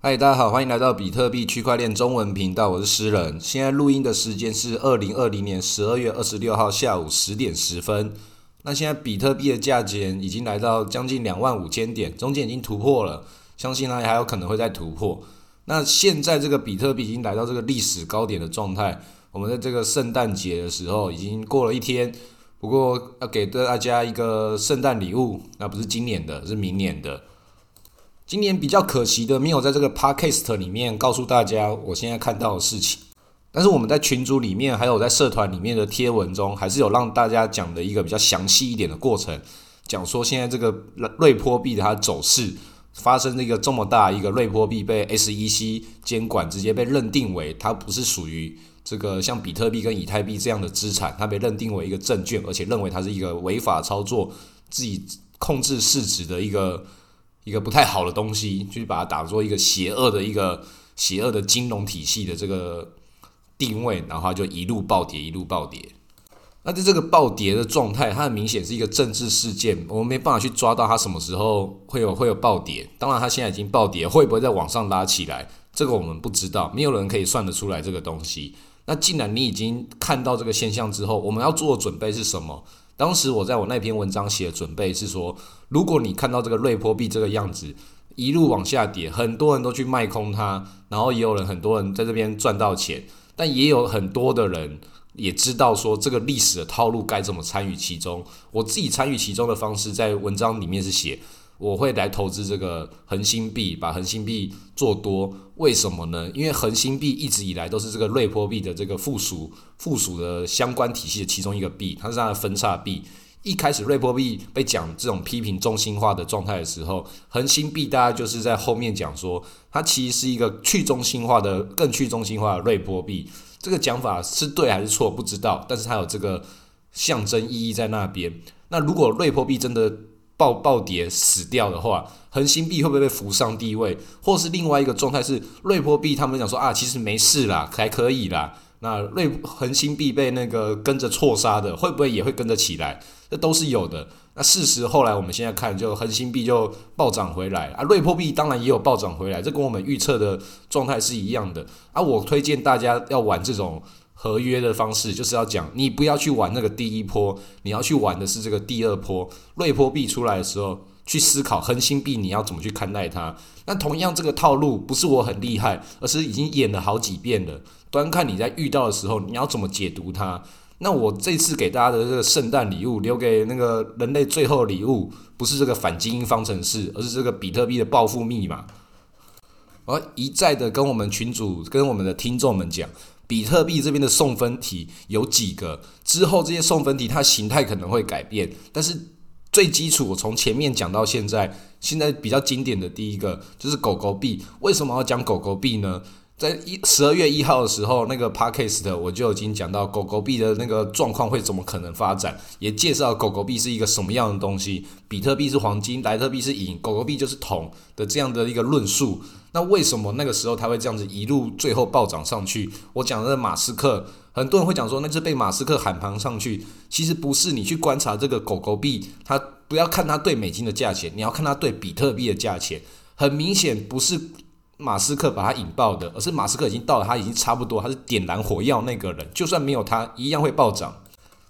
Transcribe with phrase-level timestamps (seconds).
[0.00, 3.36] 嗨，大家好，欢迎来到比特币区块链中文频道，我是诗人。
[3.40, 8.12] 现在录音的时间是二零二零年十二月二十六号下午十点十分。
[8.62, 13.24] 那现在比特币的价钱已经来到将近两万五千点，中间已经突破了，
[13.56, 15.20] 相信呢还有可能会再突破。
[15.64, 19.00] 那现在这个比特币已经来到这个历史高点的状态。
[19.32, 22.14] 我们在这个圣诞节的时候已经过了一天，
[22.60, 27.22] 不过要给大家一个圣诞礼物，那不是今年的，是明年的。
[28.28, 33.00] 今年比较可惜的，没有在这个 podcast 里面告诉大家我现在看到的事情。
[33.50, 39.40] 但是我们在群组里面，还有在社团里面的贴文中，还是有让大家讲的一个比较详细一点的过程，
[39.86, 40.70] 讲说现在这个
[41.18, 42.52] 瑞波币的它走势
[42.92, 48.54] 发生了一个这么大一个瑞波币被 SEC 监管，直接被认定为它不是属于
[48.84, 54.30] 这个像比特币跟以太币这样的资产，它被认定为一个证券，而且认为它是一个违法操作、
[54.68, 55.02] 自己
[55.38, 56.84] 控制市值的一个。
[57.48, 60.62] 一个不太好的东西，就是把它打作一个邪恶的一个
[60.96, 62.92] 邪恶的金融体系的这个
[63.56, 65.80] 定位，然后就一路暴跌，一路暴跌。
[66.64, 72.86] 那在这个暴跌的状态，它很明显是一个政治事件，我们没办法去抓到它什么时候会有会有暴跌。
[72.98, 78.54] 当然，它现在已经暴跌，会不会再往上拉起来，这个我们不知道，没有人可以算得出来这个东西。
[78.84, 82.62] 那既然你已经看到这个现象之后，我们要做的准备是什么？
[82.98, 85.36] 当时我在我那篇文章写的准备是说，
[85.68, 87.72] 如果你看到这个瑞波币这个样子
[88.16, 94.80] 一路往下跌，很多人都去卖空它，然后也有人很多人在这边赚到钱，但也有很多的人
[95.14, 98.24] 也知道说这个历史的套路该怎么参与其中。
[98.50, 101.20] 我自己参与其中的方式，在文章里面是写。
[101.58, 106.30] 我会来投资这个恒星币，把恒星币做多，为什么呢？
[106.32, 113.02] 因为恒星币一直以来都是这个瑞波币的这个附属附属的相关体系的其中一个币，它是它的分叉币。
[113.42, 123.28] 一开始瑞波币被讲这种批评中心化的状态的时候，恒星币大家就是在后面讲说，它其实是一个去中心化的、更去中心化的瑞波币。
[123.60, 126.44] 这个讲法是对还是错不知道，但是它有这个
[126.92, 128.40] 象征意义在那边。
[128.68, 129.90] 那如果瑞波币真的，
[130.38, 133.98] 暴暴跌死掉的话，恒星币会不会被扶上地位？
[134.22, 138.54] 或是另外一个状态是瑞波币，他们讲说啊，其实没事啦，还可以啦。
[138.80, 143.00] 那瑞恒星币被那个跟着错杀的，会不会也会跟着起来？
[143.28, 144.06] 这都是有的。
[144.34, 150.38] 那事实后来我们现在看，就恒星币就暴涨回来啊，瑞波币当然也有暴涨回来，这跟我们预测的
[150.70, 152.00] 状态是一样的啊。
[152.00, 153.82] 我推荐大家要玩这种。
[154.20, 159.30] 合约的方式就是要讲，你不要去玩那个第一波，你要去玩的是这个第二波。
[159.54, 163.36] 瑞波币出来的时候，去思考恒星币你要怎么去看待它。
[163.66, 167.60] 那同样这个套路不是我很厉害，而是已经演了好几遍了。
[167.92, 170.42] 端看你在遇到的时候，你要怎么解读它。
[170.78, 178.66] 那我这次给大家的这个圣诞礼物，留给那个人类最后礼物，不是这个反基因方程式，而是这个比特币的暴富密码。
[179.86, 182.90] 而一再的跟我们群主、跟我们的听众们讲。
[183.28, 185.80] 比特币这边的送分题有几个？
[186.02, 188.98] 之后这些送分题它形态可能会改变，但是
[189.52, 194.42] 最基础，我从前面讲到现在，现在比较经典的第一个就是狗狗币。
[194.60, 196.02] 为什么要讲狗狗币呢？
[196.38, 204.86] 在一十二月一号的时候，那个 podcast 我就已经讲到狗狗币的那个状况会怎么可能发展，也介绍狗狗币是一个什么样的东西。
[205.08, 209.20] 比特币是黄金，莱特币是银，狗狗币就是铜的这样的一个论述。
[209.52, 212.70] 那为什么那个时候它会这样子一路最后暴涨上去？
[212.92, 217.52] 我讲的马斯克，很多人会讲说那是被马斯克喊盘上去，其实不是。
[217.52, 222.80] 你去观察这个狗狗币，它不要看它对美金的价钱，你要看它对比特币的价钱，
[223.14, 224.20] 很明显不是。
[224.80, 230.94] 马斯克把它引爆的，而是马斯克已经到了，他已经差不多，他是点燃火药那个人，就算没有他，一样会暴涨。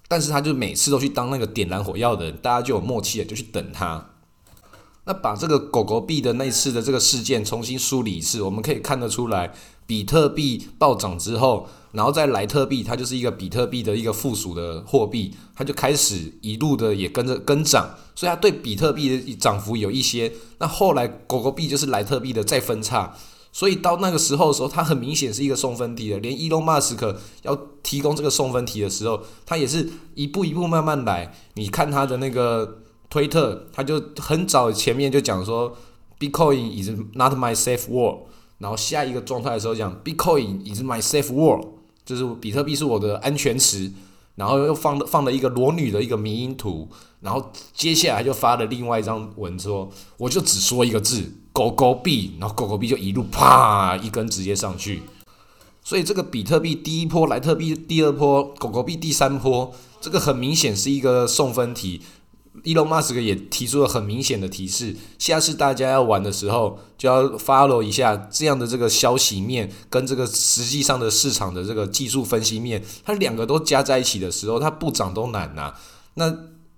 [0.09, 4.03] 但是他就每次都去当那个点燃火药的人，大家就有默契了，就去等他。
[5.09, 9.51] 那把这个狗狗币的那次的这个事件重新梳理一次，我们可以看得出来，
[9.87, 11.67] 比特币暴涨之后。
[11.93, 20.31] 然后在莱特币，它就是一个比特币的一个附属的货币，它就开始一路的也跟着跟涨，所以它对比特币的涨幅有一些。
[20.59, 23.15] 那后来狗狗币就是莱特币的再分叉，
[23.51, 26.19] 所以到那个时候的时候，它很明显是一个送分题的。
[26.19, 31.35] 连伊隆马斯克要提供这个送分题的时候，他也是一步一步慢慢来。
[31.55, 35.77] 你看他的那个推特，他就很早前面就讲说
[36.19, 38.19] ，Bitcoin is not my safe word，
[38.59, 41.67] 然后下一个状态的时候讲，Bitcoin is my safe word。
[42.05, 43.93] 就是比特币是我的安全词，
[44.37, 46.89] 然后又放了放了一个裸女的一个迷因图，
[47.21, 55.03] 然后接下来就发了另外一张文说，我就只说一个字狗狗币，然后狗狗币就一路啪一根直接上去，
[55.85, 59.71] 所以这个比特币第一波，莱特币第二波，狗狗币第三波，
[60.01, 62.01] 这个很明显是一个送分题。
[62.65, 75.75] Elon Musk 也提出了很明显的提示，下次大家要玩的时候，就要 follow 一下这样的这个消息面跟这个实际上的市场的这个技术分析面，它两个都加在一起的时候，它不涨都难呐。
[76.15, 76.35] 那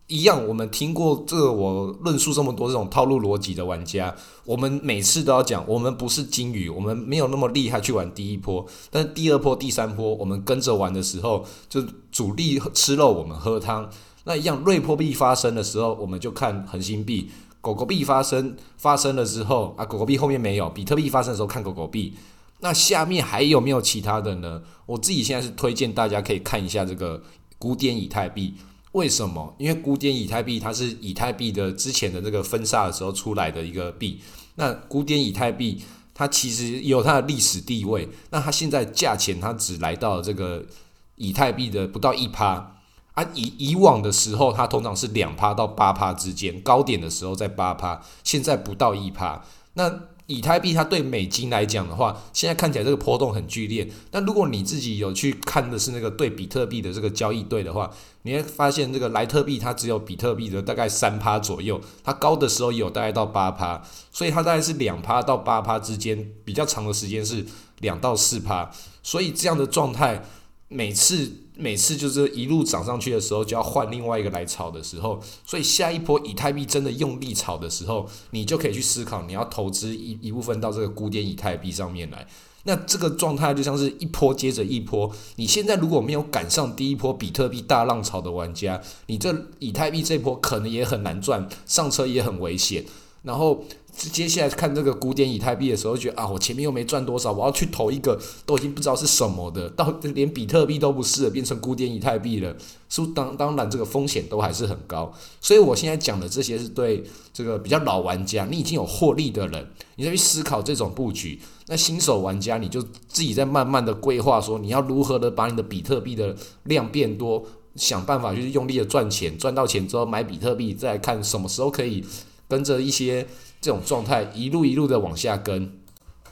[0.07, 4.13] 一样，我们听过这个我论述这么多这种套路逻辑的玩家，
[4.45, 11.81] 我们每次都要讲，我们不是金鱼，我们没有那么厉害去玩第一波，但是第二波、第三波，我们跟着玩的时候，就
[12.11, 13.89] 主力吃肉，我们喝汤。
[14.25, 17.31] 那一样，瑞波币发生的时候，我们就看恒星币；
[17.61, 22.15] 狗狗币发生发生了之后，啊，狗狗币后面没有；比特币发生的时候看狗狗币。
[22.61, 24.63] 那下面还有没有其他的呢？
[24.85, 27.23] 我自己现在是推荐大家可以看一下这个
[27.59, 28.55] 古典以太币。
[28.93, 29.55] 为什么？
[29.57, 34.21] 因为古典以太币它是以太币的之前的这个分叉的时候出来的一个币。
[34.57, 35.81] 那古典以太币
[36.13, 38.09] 它其实有它的历史地位。
[38.31, 40.67] 那它现在价钱它只来到这个
[41.15, 42.80] 以太币的不到一趴
[43.23, 43.31] 啊。
[43.35, 49.43] 以以往的时候，它通常是两趴到八趴之间，高点的时候在八趴，现在不到一趴。
[49.75, 53.89] 那以太币它对美金来讲的话，现在看起来这个波动很剧烈。
[54.13, 57.91] 但如果你自己有去看的是那个对比特币的这个交易对的话，
[58.23, 63.83] 你会发现这个莱特币它只有比特币的大概三趴左右，它高的时候有大概到八趴，
[64.13, 67.45] 所以它大概是两趴到八趴之间，比较长的时间是
[67.81, 68.71] 两到四趴。
[69.03, 70.23] 所以这样的状态，
[70.71, 71.31] 每次。
[71.57, 82.27] 每次就是一路涨上去的时候，就要换另外一个来炒的时候，所以下一波以太币真的用力炒的时候，你就可以去思考，你要投资一一部分到这个古典以太币上面来。
[82.63, 85.15] 那这个状态就像是一波接着一波。
[85.37, 92.87] 你现在如果没有赶上第一波比特币大浪潮的玩家，你这以太币这波可能也很难赚，上车也很危险。
[93.25, 93.65] 然后。
[93.93, 102.57] 接下来看这个古典以太币的时候，觉得啊，我前面又没赚多少，我要去投一个都已经不知道是什么的，到连比特币都不是了，变成古典以太币了，
[102.89, 105.13] 是不当当然这个风险都还是很高。
[105.41, 109.67] 所以我现在讲的这些是对这个比较老玩家，你已经有获利的人，
[109.97, 111.39] 你再去思考这种布局。
[111.67, 116.35] 那新手玩家，你就自己在慢慢的规划，说你要如何的把你的比特币的
[116.65, 117.45] 量变多，
[117.77, 122.05] 想办法就是用力的赚钱，赚到钱之后买比特币，再看什么时候可以
[122.49, 123.27] 跟着一些。
[123.61, 125.79] 这种状态一路一路的往下跟，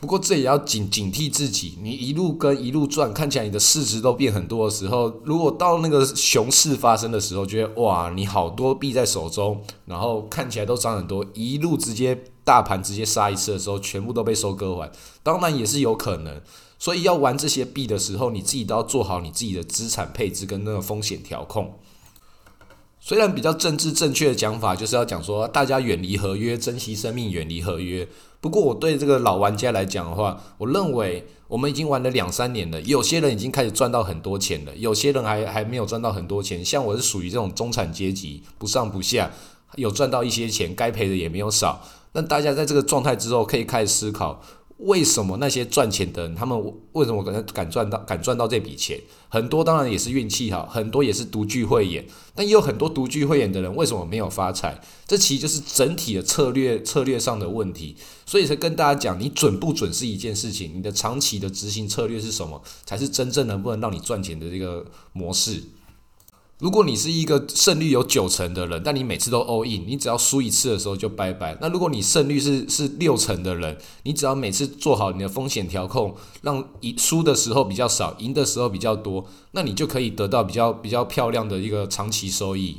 [0.00, 1.76] 不过这也要警警惕自己。
[1.82, 14.90] 你一路跟一路赚，看起来你的市值都变很多的时候，如果到那个熊市发生的时候，觉得哇，你好多币在手中，然后看起来都涨很多，一路直接大盘直接杀一次的时候，全部都被收割完，
[15.22, 16.40] 当然也是有可能。
[16.78, 21.74] 所以要玩这些币的时候，你自己都要做好你自己的资产配置跟那个风险调控。
[23.08, 28.06] 虽然比较政治正确的讲法就是要讲说大家远离合约，珍惜生命，远离合约。
[28.38, 36.62] 不过我对这个老玩家来讲的话，我认为我们已经玩了两三年了，有些人已经开始赚到很多钱了，有些人还还没有赚到很多钱。
[36.62, 39.30] 像我是属于这种中产阶级，不上不下，
[39.76, 41.80] 有赚到一些钱，该赔的也没有少。
[42.12, 44.42] 那大家在这个状态之后，可以开始思考。
[44.78, 46.56] 为什么那些赚钱的人，他们
[46.92, 49.00] 为什么敢敢赚到敢赚到这笔钱？
[49.28, 54.80] 很多当然也是运气好，很多也是独具慧眼，但也有很多独具慧眼的人为什么没有发财？
[55.06, 57.96] 这其实就是整体的策略策略上的问题。
[58.24, 65.62] 所以才跟大家讲，你准不准是一件事情，你的长期的执行策略是什么，才是真正能不能让你赚钱的这个模式。
[66.58, 71.56] 如果你是一个胜率有九成的人，但你每次都 all in，你只要输一次的时候就拜拜。
[71.60, 82.78] 那如果你胜率是是六成的人，你只要每次做好你的风险调控，让赢输的时候比较少，赢的时候比较多，那你就可以得到比较比较漂亮的一个长期收益。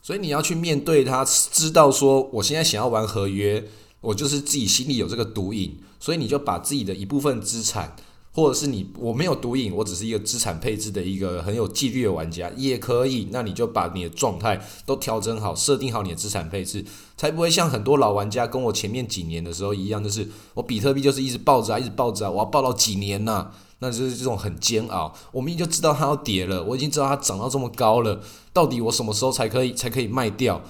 [0.00, 3.66] 所以你要去面对它，知道说我现在想要玩合约，
[4.00, 7.96] 我就是自己心里有这个毒瘾，所以你就把自己的一部分资产。
[8.40, 13.28] 或者是你我没有毒瘾，我只是一个资产配置的一个很有纪律的玩家也可以。
[13.30, 16.84] 那你就把你的状态都调整好，设定好你的资产配置，
[17.16, 23.48] 才不会像很多老玩家跟我前面几年的时候一样，就是我比特币就是一直抱着啊，一直抱着啊，我要抱到几年呐？
[23.82, 25.10] 那就是这种很煎熬。
[25.32, 28.20] 我明明就知道它要跌了，我已经知道它涨到这么高了，
[28.52, 30.60] 到底我什么时候才可以才可以卖掉？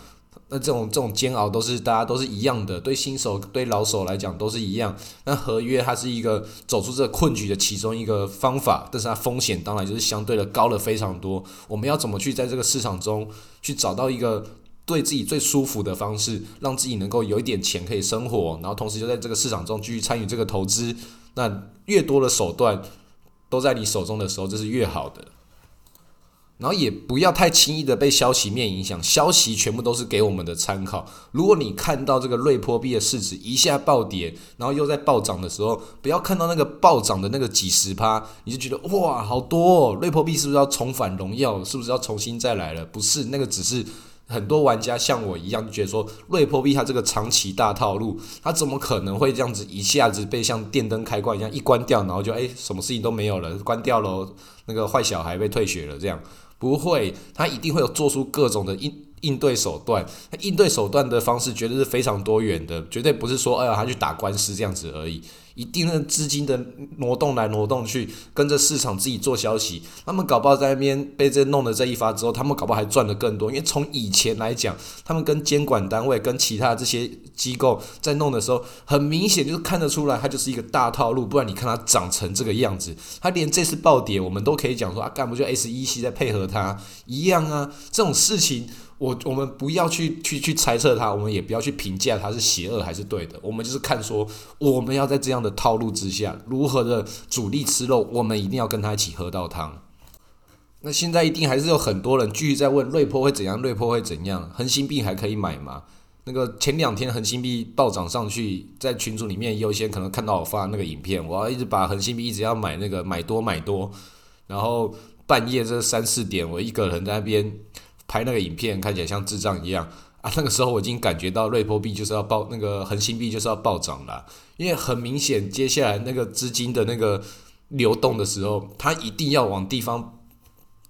[0.50, 4.96] 那这种这种煎熬都是大家都是一样的，对新手对老手来讲都是一样。
[5.24, 11.42] 那合约它是一个走出这个困局的其中一个方法，但是它风险当然就是相对的高了非常多。
[11.68, 13.28] 我们要怎么去在这个市场中
[13.62, 14.44] 去找到一个
[14.84, 20.94] 对自己最舒服的方式，让自己能够有一点钱可以生活，然后同时就在这个市场中继续参与这个投资。
[21.34, 22.82] 那越多的手段
[23.48, 25.24] 都在你手中的时候，这是越好的。
[26.60, 31.06] 然后也不要太轻易的被消息面影响，消息全部都是给我们的参考。
[31.32, 41.64] 如果你看到这个瑞波币的市值一下暴跌，然后又在暴涨的时候，不要看到那个暴涨的那个几十趴，你就觉得哇好多，哦，瑞波币是不是要重返荣耀？
[41.64, 42.84] 是不是要重新再来了？
[42.84, 43.82] 不是，那个只是
[44.28, 54.28] 很多玩家像我一样，就觉得说瑞波币它这个长期大套路，它怎么可能会这样子一下子被像电灯开关一样一关掉，然后就哎什么事情都没有了，关掉了，
[54.66, 56.20] 那个坏小孩被退学了这样？
[56.60, 60.04] 不会，他一定会有做出各种的应应对手段。
[60.30, 65.22] 他应对手段的方式绝对是非常多元的，绝对不是说哎呀他去打官司这样子而已。
[65.60, 66.58] 一定的资金的
[66.96, 69.82] 挪动来挪动去，跟着市场自己做消息。
[70.06, 73.50] 他们搞不好在那边被这弄了这一发之后，他们搞不好还赚的更多。
[73.50, 74.74] 因为从以前来讲，
[75.04, 81.26] 他们跟监管单位、跟其他这些机构在弄的时候，很明显就是看得出来，它就是一个大套路。
[81.26, 87.70] 不然你看它长成这个样子，它连这次暴跌，我们都可以讲说啊，干不就 SEC 在配合它一样啊？
[87.90, 88.66] 这种事情。
[89.00, 93.40] 我我们不要去去去猜测它，我们也不要去评价它是邪恶还是对的。
[93.42, 94.28] 我们就是看说，
[94.58, 99.80] 我们要在这样的套路之下，如何的主力吃肉，我们一定要跟他一起喝到汤。
[100.82, 104.50] 那现在一定还是有很多人继续在问瑞波会怎样，瑞波会怎样？
[104.54, 105.84] 恒星币还可以买吗？
[106.24, 113.90] 那个前两天恒星币暴涨上去，在群组里面优先可能看到我发那个影片，我要一直把恒星币一直要买那个买多买多，
[114.46, 114.94] 然后
[115.26, 117.50] 半夜这三四点，我一个人在那边。
[118.10, 119.88] 拍那个影片看起来像智障一样
[120.20, 120.32] 啊！
[120.34, 124.26] 那个时候我已经感觉到瑞波币就是要爆，那个恒星币就是要暴涨了，
[124.56, 127.22] 因为很明显接下来那个资金的那个
[127.68, 130.18] 流动的时候，它一定要往地方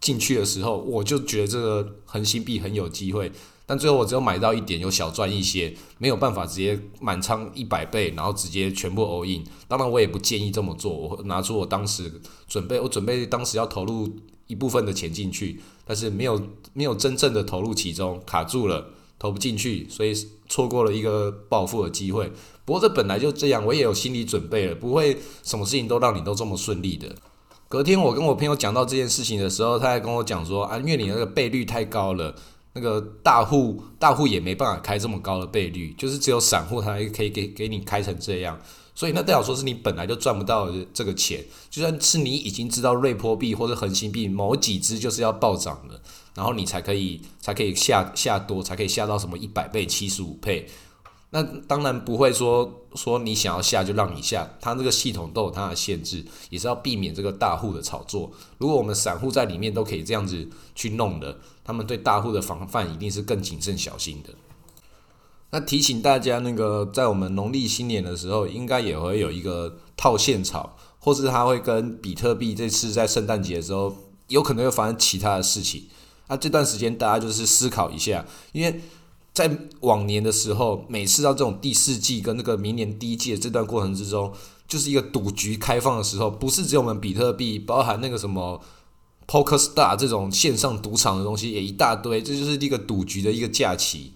[0.01, 3.31] 进去的时候，我就觉得这个恒星币很有机会。
[3.67, 9.45] 但最后我只有买到一点，有小赚一些，没有办法直接满仓一百倍，然后直接全部 all in。
[9.69, 14.09] 当然我也不建议这么做，我拿出我当时准备，我准备当时要投入。
[14.47, 15.61] 一部分的钱进去，
[15.91, 16.41] 但是没有
[16.73, 20.15] 没有真正的投入其中，卡住了，投不进去，所以
[20.49, 22.31] 错过了一个暴富的机会。
[22.65, 27.13] 不过这本来就这样，我也有心理准备了，不会什么事情都让你都这么顺利的。
[27.69, 32.37] 隔天我跟我朋友讲到这件事情的时候，他还跟我讲说啊，因为你那个倍率太高了，
[32.73, 38.59] 那个大户大户也没办法开这么高的倍率，就是只有散户才可以给给你开成这样。
[38.95, 45.99] 所以那代表说是你本来就赚不到这个钱，就算是你已经知道瑞波币或者恒星币某几只就是要暴涨的，
[46.35, 50.69] 然后你才可以才可以下下多，才可以下到什么一百倍、七十五倍。
[51.33, 58.31] 那当然不会说说你想要下就让你下，它这个系统都有它的限制，也是要避免这个大户的炒作。
[58.59, 61.39] 如果我们散户在里面都可以这样子去弄的，
[61.71, 64.35] 他们对大户的防范一定是更谨慎小心的。
[65.53, 73.97] 那提醒大家，那个在我们农历新年的时候，应该也会有一个套现潮，或是它会跟比特币这次在圣诞节的时候，
[74.29, 75.85] 有可能会发生其他的事情。
[76.29, 78.81] 那这段时间大家就是思考一下，因为
[79.33, 79.51] 在
[79.81, 84.33] 往年的时候，每次到这种第四季跟那个明年第一季的这段过程之中，
[84.69, 88.61] 就是一个赌局开放的时候，不是只有我们比特币，包含那个什么
[89.31, 94.15] Poker Star 这种线上赌场的东西也一大堆，这就是一个赌局的一个假期。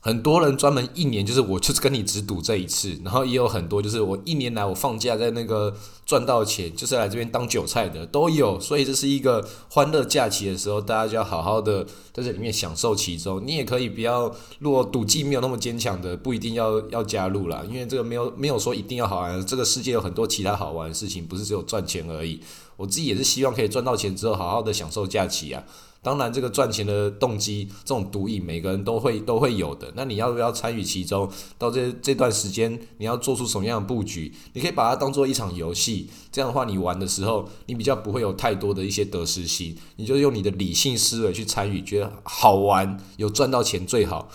[0.00, 13.40] 很多人专门一年就是我就是跟你只赌这一次，然后也有很多就是我一年来我放假在那个赚到钱就是来这边当韭菜的都有，所以这是一个欢乐假期的时候，大家就要好好的在这里面享受其中。
[13.46, 22.40] 你也可以不要，如果赌技没有那么坚强的，不一定要要加入啦，因为这个没有没有说一定要好玩，这个世界有很多其他好玩的事情，不是只有赚钱而已。
[22.76, 25.62] 我自己也是希望可以赚到钱之后好好的享受假期啊。
[26.04, 29.92] 当然，这个赚钱的动机，这种毒瘾，每个人都会都会有的。
[29.94, 31.30] 那你要不要参与其中？
[31.56, 34.34] 到这这段时间，你要做出什么样的布局？
[34.54, 39.78] 你可以把它当做一场游戏，这样的话，你玩的时候，你比较不会有太多的一些得失心。
[39.94, 44.28] 你就用你的理性思维去参与，觉得好玩，有赚到钱最好，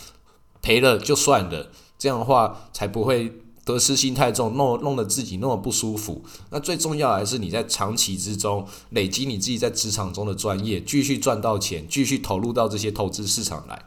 [0.61, 1.69] 赔了就算了。
[1.97, 3.41] 这样的话，才不会。
[3.67, 6.23] 得失心太重，弄弄得自己那么不舒服。
[6.51, 13.83] 那最重要还是你在长期之中累积你自己在职场中的专业，继续赚到钱，继续投入到这些投资市场来。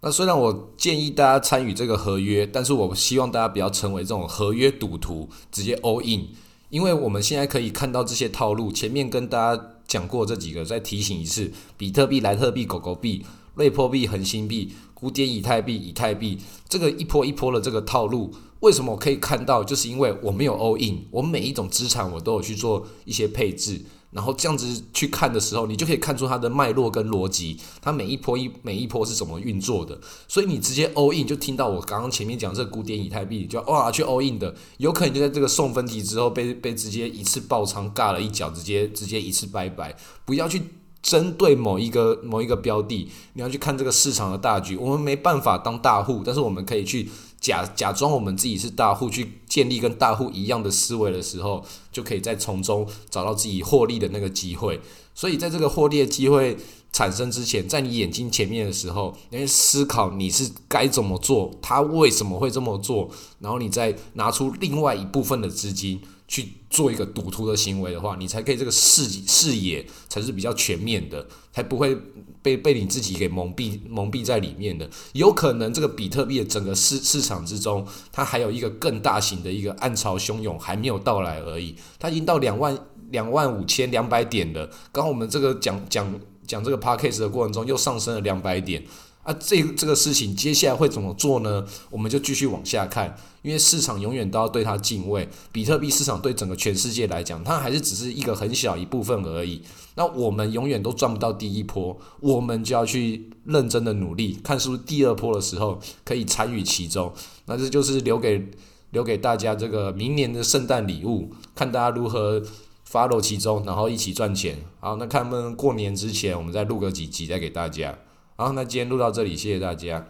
[0.00, 6.28] 那虽然我建议大家参与这个合约，但是我希望大家不要成为这种合约赌徒，直接 all in。
[6.70, 13.24] 因为我们现在可以看到这些套路，前面跟大家讲过这几个，再提醒一次：比特币、莱特币、狗狗币、
[13.58, 14.72] 瑞波币、恒星币。
[15.00, 16.36] 古典以太币、以太币
[16.68, 19.62] 这个一波一波的这个套路，为什么我可以看到？
[19.62, 30.00] 就是因为我没有 all in，我每一种资产我都有去做一些配置，然后这样子去看的时候，你就可以看出它的脉络跟逻辑，它每一波一每一波是怎么运作的。
[30.26, 40.60] 所以你直接 all in 就听到我刚刚前面讲这个古典以太币，就哇去 all in 的，有可能就在这个送分题之后被被直接一次爆仓尬了一脚，直接直接一次拜拜，不要去。
[41.02, 44.76] 针对某一个某一个标的，你要去看这个市场的大局。
[44.76, 47.08] 我们没办法当大户，但是我们可以去
[47.40, 54.80] 假假装我们自己是大户，去建立跟大户一样的思维的时候，就可以在从中找到自己获利的那个机会。
[55.14, 56.56] 所以在这个获利的机会
[56.92, 63.08] 产生之前，在你眼睛前面的时候，你思考你是该怎么做，他为什么会这么做，
[63.40, 66.00] 然后你再拿出另外一部分的资金。
[66.28, 71.96] 去做一个赌徒的行为的话，你才可以这个视视野才是比较全面的，才不会
[72.42, 74.88] 被被你自己给蒙蔽蒙蔽在里面的。
[75.14, 81.74] 有可能这个比特币的整个市市场之中，它还有一个更大型的一个暗潮汹涌还没有到来而已。
[81.98, 82.78] 它已经到两万
[83.10, 84.66] 两万五千两百点了。
[84.92, 88.84] 刚刚我们这个讲讲讲这个 p a c k a g e 的过程中，又上升了两百点。
[89.28, 91.62] 啊，这这个事情接下来会怎么做呢？
[91.90, 95.28] 我们就继续往下看，因为市场永远都要对它敬畏。
[95.52, 99.60] 比特币市场对整个全世界来讲，它还是只是一个很小一部分而已。
[99.96, 107.12] 那我们永远都赚不到第一波，我们就要去认真的努力，看是不是第二波的时候可以参与其中。
[107.44, 108.48] 那这就是留给
[108.92, 112.42] 留给大家这个明年的圣诞礼物，看大家如何
[112.90, 114.56] follow 其中，然后一起赚钱。
[114.80, 117.94] 好，那看他们过年之前，我们再录个几集再给大家。
[118.40, 120.06] 好，那今天录到这里，谢谢大家。